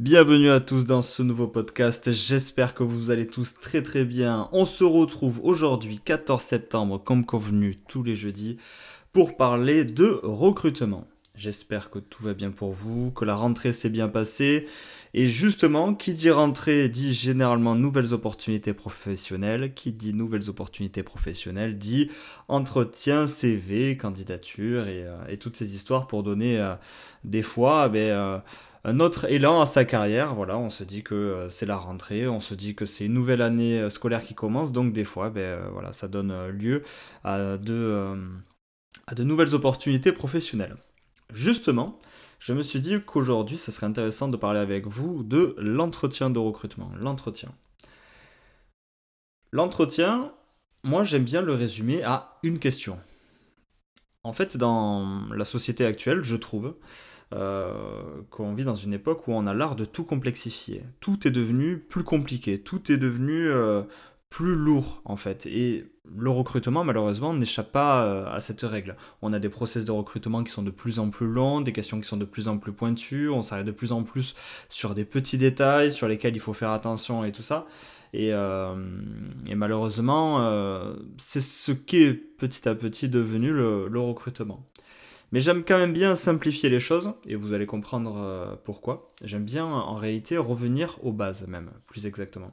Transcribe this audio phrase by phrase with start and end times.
[0.00, 4.48] Bienvenue à tous dans ce nouveau podcast, j'espère que vous allez tous très très bien.
[4.50, 8.56] On se retrouve aujourd'hui 14 septembre comme convenu tous les jeudis
[9.12, 11.06] pour parler de recrutement.
[11.34, 14.66] J'espère que tout va bien pour vous, que la rentrée s'est bien passée.
[15.14, 19.74] Et justement, qui dit rentrée dit généralement nouvelles opportunités professionnelles.
[19.74, 22.10] Qui dit nouvelles opportunités professionnelles dit
[22.48, 26.74] entretien, CV, candidature et, euh, toutes ces histoires pour donner euh,
[27.24, 28.38] des fois ben, euh,
[28.84, 30.34] un autre élan à sa carrière.
[30.34, 33.12] Voilà, on se dit que euh, c'est la rentrée, on se dit que c'est une
[33.12, 36.82] nouvelle année euh, scolaire qui commence, donc des fois, ben, euh, voilà, ça donne lieu
[37.24, 38.16] à de,
[39.18, 40.76] nouvelles opportunités professionnelles.
[41.32, 41.98] Justement,
[42.38, 46.38] je me suis dit qu'aujourd'hui, ça serait intéressant de parler avec vous de l'entretien de
[46.38, 46.90] recrutement.
[46.98, 47.50] L'entretien.
[49.52, 50.32] L'entretien,
[50.84, 52.98] moi j'aime bien le résumer à une question.
[54.22, 56.74] En fait, dans la société actuelle, je trouve,
[57.32, 60.82] euh, qu'on vit dans une époque où on a l'art de tout complexifier.
[60.98, 63.82] Tout est devenu plus compliqué, tout est devenu euh,
[64.30, 65.46] plus lourd en fait.
[65.46, 68.96] Et le recrutement malheureusement n'échappe pas euh, à cette règle.
[69.22, 72.00] On a des process de recrutement qui sont de plus en plus longs, des questions
[72.00, 74.34] qui sont de plus en plus pointues, on s'arrête de plus en plus
[74.68, 77.66] sur des petits détails sur lesquels il faut faire attention et tout ça.
[78.12, 78.32] Et,
[79.54, 84.68] malheureusement, c'est ce qu'est petit à petit devenu le recrutement.
[85.32, 89.12] Mais j'aime quand même bien simplifier les choses, et vous allez comprendre euh, pourquoi.
[89.22, 92.50] J'aime bien en réalité revenir aux bases même, plus exactement.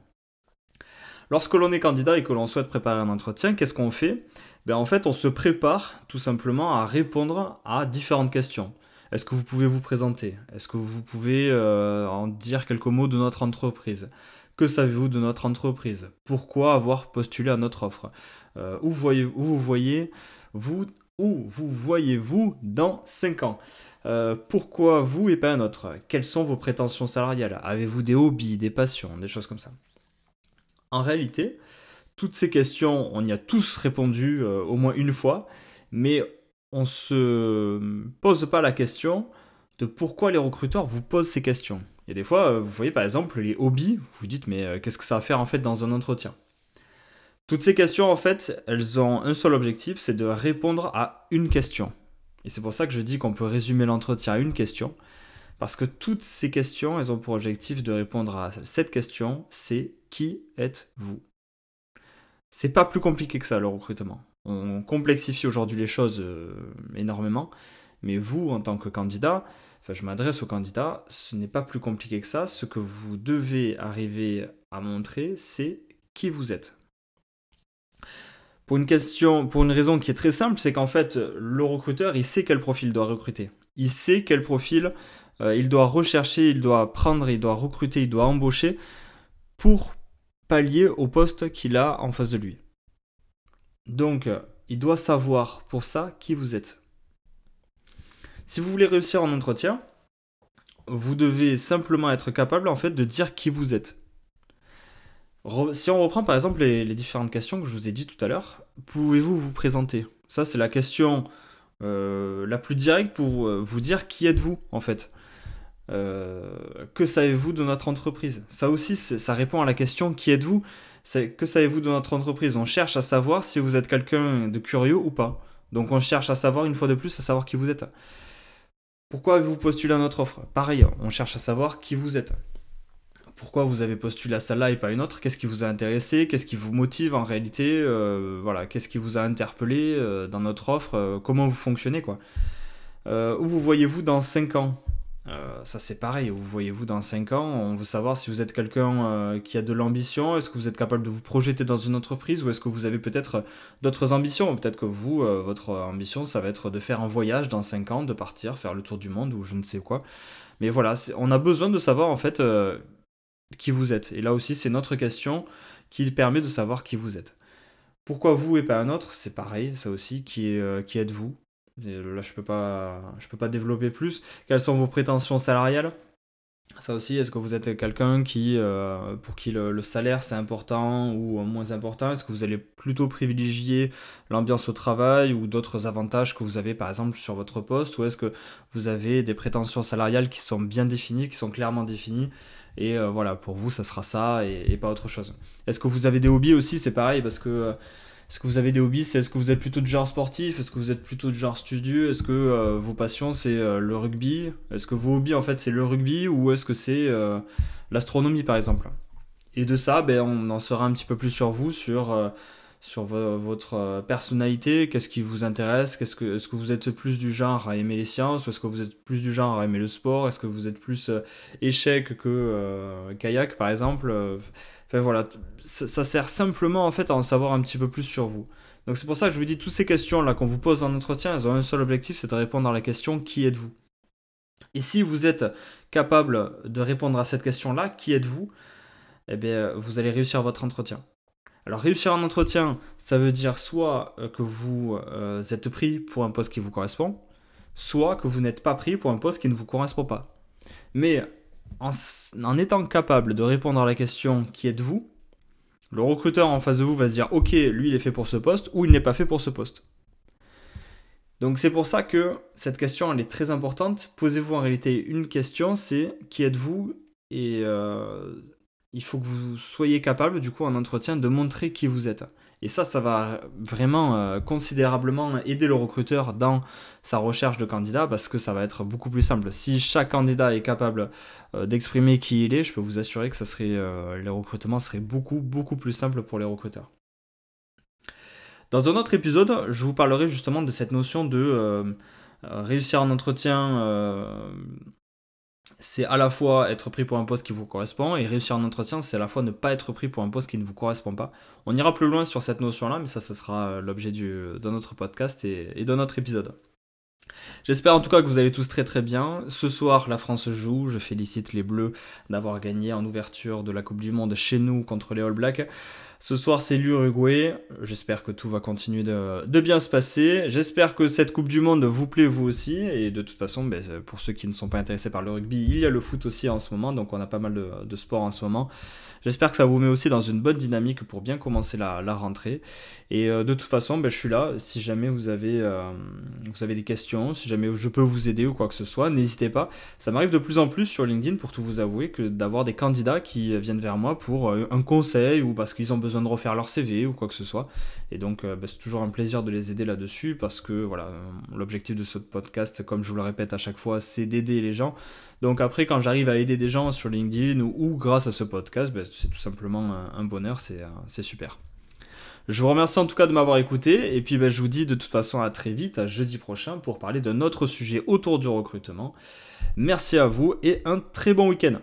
[1.30, 4.24] Lorsque l'on est candidat et que l'on souhaite préparer un entretien, qu'est-ce qu'on fait?
[4.64, 8.72] Ben, En fait, on se prépare tout simplement à répondre à différentes questions.
[9.12, 10.36] Est-ce que vous pouvez vous présenter?
[10.54, 14.10] Est-ce que vous pouvez euh, en dire quelques mots de notre entreprise?
[14.56, 16.10] Que savez-vous de notre entreprise?
[16.24, 18.10] Pourquoi avoir postulé à notre offre?
[18.56, 20.10] Euh, où, vous voyez
[20.52, 20.86] vous
[21.18, 23.58] où vous voyez-vous dans 5 ans?
[24.06, 25.96] Euh, Pourquoi vous et pas un autre?
[26.08, 27.60] Quelles sont vos prétentions salariales?
[27.62, 29.72] Avez-vous des hobbies, des passions, des choses comme ça?
[30.90, 31.58] En réalité,
[32.16, 35.46] toutes ces questions, on y a tous répondu euh, au moins une fois,
[35.90, 36.22] mais
[36.72, 37.80] on ne se
[38.20, 39.26] pose pas la question
[39.78, 41.80] de pourquoi les recruteurs vous posent ces questions.
[42.06, 44.46] Il y a des fois, euh, vous voyez par exemple les hobbies, vous vous dites
[44.46, 46.34] mais qu'est-ce que ça va faire en fait dans un entretien?
[47.48, 51.48] Toutes ces questions, en fait, elles ont un seul objectif, c'est de répondre à une
[51.48, 51.92] question.
[52.44, 54.94] Et c'est pour ça que je dis qu'on peut résumer l'entretien à une question.
[55.58, 59.94] Parce que toutes ces questions, elles ont pour objectif de répondre à cette question, c'est
[60.10, 61.20] qui êtes-vous?
[62.50, 64.22] C'est pas plus compliqué que ça le recrutement.
[64.44, 66.52] On complexifie aujourd'hui les choses euh,
[66.94, 67.50] énormément,
[68.02, 69.44] mais vous, en tant que candidat,
[69.80, 72.46] enfin je m'adresse aux candidats, ce n'est pas plus compliqué que ça.
[72.46, 75.80] Ce que vous devez arriver à montrer, c'est
[76.12, 76.77] qui vous êtes?
[78.68, 82.60] Pour une raison qui est très simple, c'est qu'en fait, le recruteur, il sait quel
[82.60, 83.50] profil il doit recruter.
[83.76, 84.92] Il sait quel profil
[85.40, 88.78] euh, il doit rechercher, il doit prendre, il doit recruter, il doit embaucher
[89.56, 89.94] pour
[90.48, 92.58] pallier au poste qu'il a en face de lui.
[93.86, 96.82] Donc, euh, il doit savoir pour ça qui vous êtes.
[98.46, 99.80] Si vous voulez réussir en entretien,
[100.86, 103.98] vous devez simplement être capable en fait de dire qui vous êtes.
[105.72, 108.28] Si on reprend par exemple les, différentes questions que je vous ai dit tout à
[108.28, 110.06] l'heure, pouvez-vous vous présenter?
[110.28, 111.24] Ça, c'est la question
[111.82, 115.10] euh, la plus directe pour euh, vous dire qui êtes-vous en fait.
[115.90, 116.50] Euh,
[116.92, 118.44] que savez-vous de notre entreprise?
[118.48, 120.62] Ça aussi, ça répond à la question qui êtes-vous?
[121.38, 122.56] Que savez-vous de notre entreprise?
[122.58, 125.42] On cherche à savoir si vous êtes quelqu'un de curieux ou pas.
[125.72, 127.84] Donc on cherche à savoir une fois de plus à savoir qui vous êtes.
[129.08, 130.40] Pourquoi avez-vous postulé à notre offre?
[130.52, 132.32] Pareil, on cherche à savoir qui vous êtes
[133.38, 136.26] pourquoi vous avez postulé à celle-là et pas une autre, qu'est-ce qui vous a intéressé,
[136.26, 140.40] qu'est-ce qui vous motive en réalité, euh, voilà, qu'est-ce qui vous a interpellé euh, dans
[140.40, 142.18] notre offre, euh, comment vous fonctionnez quoi?
[143.06, 144.82] où vous voyez-vous dans 5 ans?
[145.64, 147.42] Ça c'est pareil, où vous voyez-vous dans 5 ans?
[147.42, 150.76] On veut savoir si vous êtes quelqu'un qui a de l'ambition, est-ce que vous êtes
[150.76, 152.42] capable de vous projeter dans une entreprise?
[152.42, 153.44] Ou est-ce que vous avez peut-être
[153.80, 154.54] d'autres ambitions?
[154.56, 158.02] Peut-être que vous, votre ambition ça va être de faire un voyage dans 5 ans,
[158.04, 160.02] de partir, faire le tour du monde ou je ne sais quoi.
[160.60, 162.42] Mais voilà, on a besoin de savoir en fait
[163.56, 164.12] qui vous êtes.
[164.12, 165.46] Et là aussi, c'est notre question
[165.90, 167.34] qui permet de savoir qui vous êtes.
[168.04, 171.36] Pourquoi vous et pas un autre C'est pareil, ça aussi, qui, euh, êtes-vous?
[171.84, 174.22] Là, je peux peux pas développer plus.
[174.46, 175.92] Quelles sont vos prétentions salariales?
[176.80, 181.12] Ça aussi, est-ce que vous êtes quelqu'un qui, euh, pour qui le, salaire c'est important
[181.12, 182.12] ou moins important?
[182.12, 183.90] Est-ce que vous allez plutôt privilégier
[184.30, 187.98] l'ambiance au travail ou d'autres avantages que vous avez par exemple sur votre poste?
[187.98, 188.32] Ou est-ce que
[188.72, 192.30] vous avez des prétentions salariales qui sont bien définies, qui sont clairement définies?
[192.78, 195.34] Et euh, voilà, pour vous, ça sera ça et, pas autre chose.
[195.66, 196.78] Est-ce que vous avez des hobbies aussi?
[196.78, 197.72] C'est pareil parce que euh,
[198.30, 199.00] est-ce que vous avez des hobbies?
[199.00, 200.60] Est-ce que vous êtes plutôt de genre sportif?
[200.60, 202.10] Est-ce que vous êtes plutôt de genre studieux?
[202.10, 204.52] Est-ce que euh, vos passions c'est le rugby?
[204.70, 207.08] Est-ce que vos hobbies en fait c'est le rugby ou est-ce que c'est
[207.90, 208.88] l'astronomie par exemple?
[209.56, 212.32] Et de ça, ben, on en saura un petit peu plus sur vous, sur,
[212.80, 217.18] sur votre personnalité, qu'est-ce qui vous intéresse Est-ce que, est -ce que vous êtes plus
[217.18, 219.64] du genre à aimer les sciences ou est-ce que vous êtes plus du genre à
[219.64, 221.10] aimer le sport Est-ce que vous êtes plus
[221.60, 224.38] échec que kayak par exemple
[224.88, 225.28] Enfin voilà,
[225.60, 228.48] ça, sert simplement en fait à en savoir un petit peu plus sur vous.
[228.86, 230.82] Donc c'est pour ça que je vous dis toutes ces questions là qu'on vous pose
[230.82, 233.70] en entretien, elles ont un seul objectif, c'est de répondre à la question qui êtes-vous?
[234.72, 235.44] Et si vous êtes
[235.90, 238.50] capable de répondre à cette question-là, qui êtes-vous?
[239.28, 241.04] Eh bien, vous allez réussir votre entretien.
[241.68, 246.24] Alors réussir un entretien, ça veut dire soit euh, que vous euh, êtes pris pour
[246.24, 247.18] un poste qui vous correspond,
[247.74, 250.34] soit que vous n'êtes pas pris pour un poste qui ne vous correspond pas.
[250.94, 251.22] Mais
[251.78, 255.10] en, étant capable de répondre à la question qui êtes-vous,
[255.90, 258.28] le recruteur en face de vous va se dire ok, lui il est fait pour
[258.28, 259.84] ce poste ou il n'est pas fait pour ce poste.
[261.40, 264.14] Donc c'est pour ça que cette question elle est très importante.
[264.16, 266.94] Posez-vous en réalité une question, c'est qui êtes-vous?
[267.30, 268.40] Et euh,
[268.92, 272.24] il faut que vous soyez capable du coup en entretien de montrer qui vous êtes.
[272.60, 276.62] Et ça, ça va vraiment euh, considérablement aider le recruteur dans
[277.02, 279.52] sa recherche de candidats parce que ça va être beaucoup plus simple.
[279.52, 281.10] Si chaque candidat est capable
[281.54, 284.80] euh, d'exprimer qui il est, je peux vous assurer que ça serait, euh, les recrutements
[284.80, 286.90] seraient beaucoup, beaucoup plus simples pour les recruteurs.
[288.70, 291.96] Dans un autre épisode, je vous parlerai justement de cette notion de
[292.42, 294.52] réussir un entretien
[295.78, 298.64] c'est à la fois être pris pour un poste qui vous correspond et réussir un
[298.64, 300.74] entretien, c'est à la fois ne pas être pris pour un poste qui ne vous
[300.74, 301.32] correspond pas.
[301.66, 304.94] On ira plus loin sur cette notion-là, mais ça, ça sera euh, l'objet de notre
[304.94, 306.54] podcast et, et de notre épisode.
[307.64, 309.44] J'espère en tout cas que vous allez tous très très bien.
[309.48, 310.88] Ce soir, la France joue.
[310.88, 311.92] Je félicite les Bleus
[312.30, 315.68] d'avoir gagné en ouverture de la Coupe du Monde chez nous contre les All Blacks.
[316.20, 317.54] Ce soir, c'est l'Uruguay.
[317.82, 320.44] J'espère que tout va continuer de, bien se passer.
[320.46, 322.76] J'espère que cette Coupe du Monde vous plaît vous aussi.
[322.76, 325.64] Et de toute façon, ben, pour ceux qui ne sont pas intéressés par le rugby,
[325.68, 326.92] il y a le foot aussi en ce moment.
[326.92, 328.68] Donc on a pas mal de, de sports en ce moment.
[329.22, 332.62] J'espère que ça vous met aussi dans une bonne dynamique pour bien commencer la, rentrée.
[333.10, 334.52] Et euh, de toute façon, ben, je suis là.
[334.58, 335.90] Si jamais vous avez, euh,
[336.42, 339.10] vous avez des questions, si jamais je peux vous aider ou quoi que ce soit,
[339.10, 339.68] n'hésitez pas.
[339.98, 342.74] Ça m'arrive de plus en plus sur LinkedIn, pour tout vous avouer, que d'avoir des
[342.74, 346.28] candidats qui viennent vers moi pour euh, un conseil ou parce qu'ils ont besoin de
[346.28, 347.68] refaire leur CV ou quoi que ce soit.
[348.10, 351.10] Et donc, ben, c'est toujours un plaisir de les aider là-dessus parce que voilà,
[351.54, 354.72] l'objectif de ce podcast, comme je vous le répète à chaque fois, c'est d'aider les
[354.72, 354.94] gens.
[355.42, 358.92] Donc après, quand j'arrive à aider des gens sur LinkedIn ou, grâce à ce podcast,
[358.92, 361.58] ben, c'est tout simplement un, bonheur, euh, c'est super.
[362.48, 364.86] Je vous remercie en tout cas de m'avoir écouté et puis ben, je vous dis
[364.86, 368.38] de toute façon à très vite, à jeudi prochain pour parler d'un autre sujet autour
[368.38, 369.14] du recrutement.
[369.76, 371.74] Merci à vous et un très bon week-end.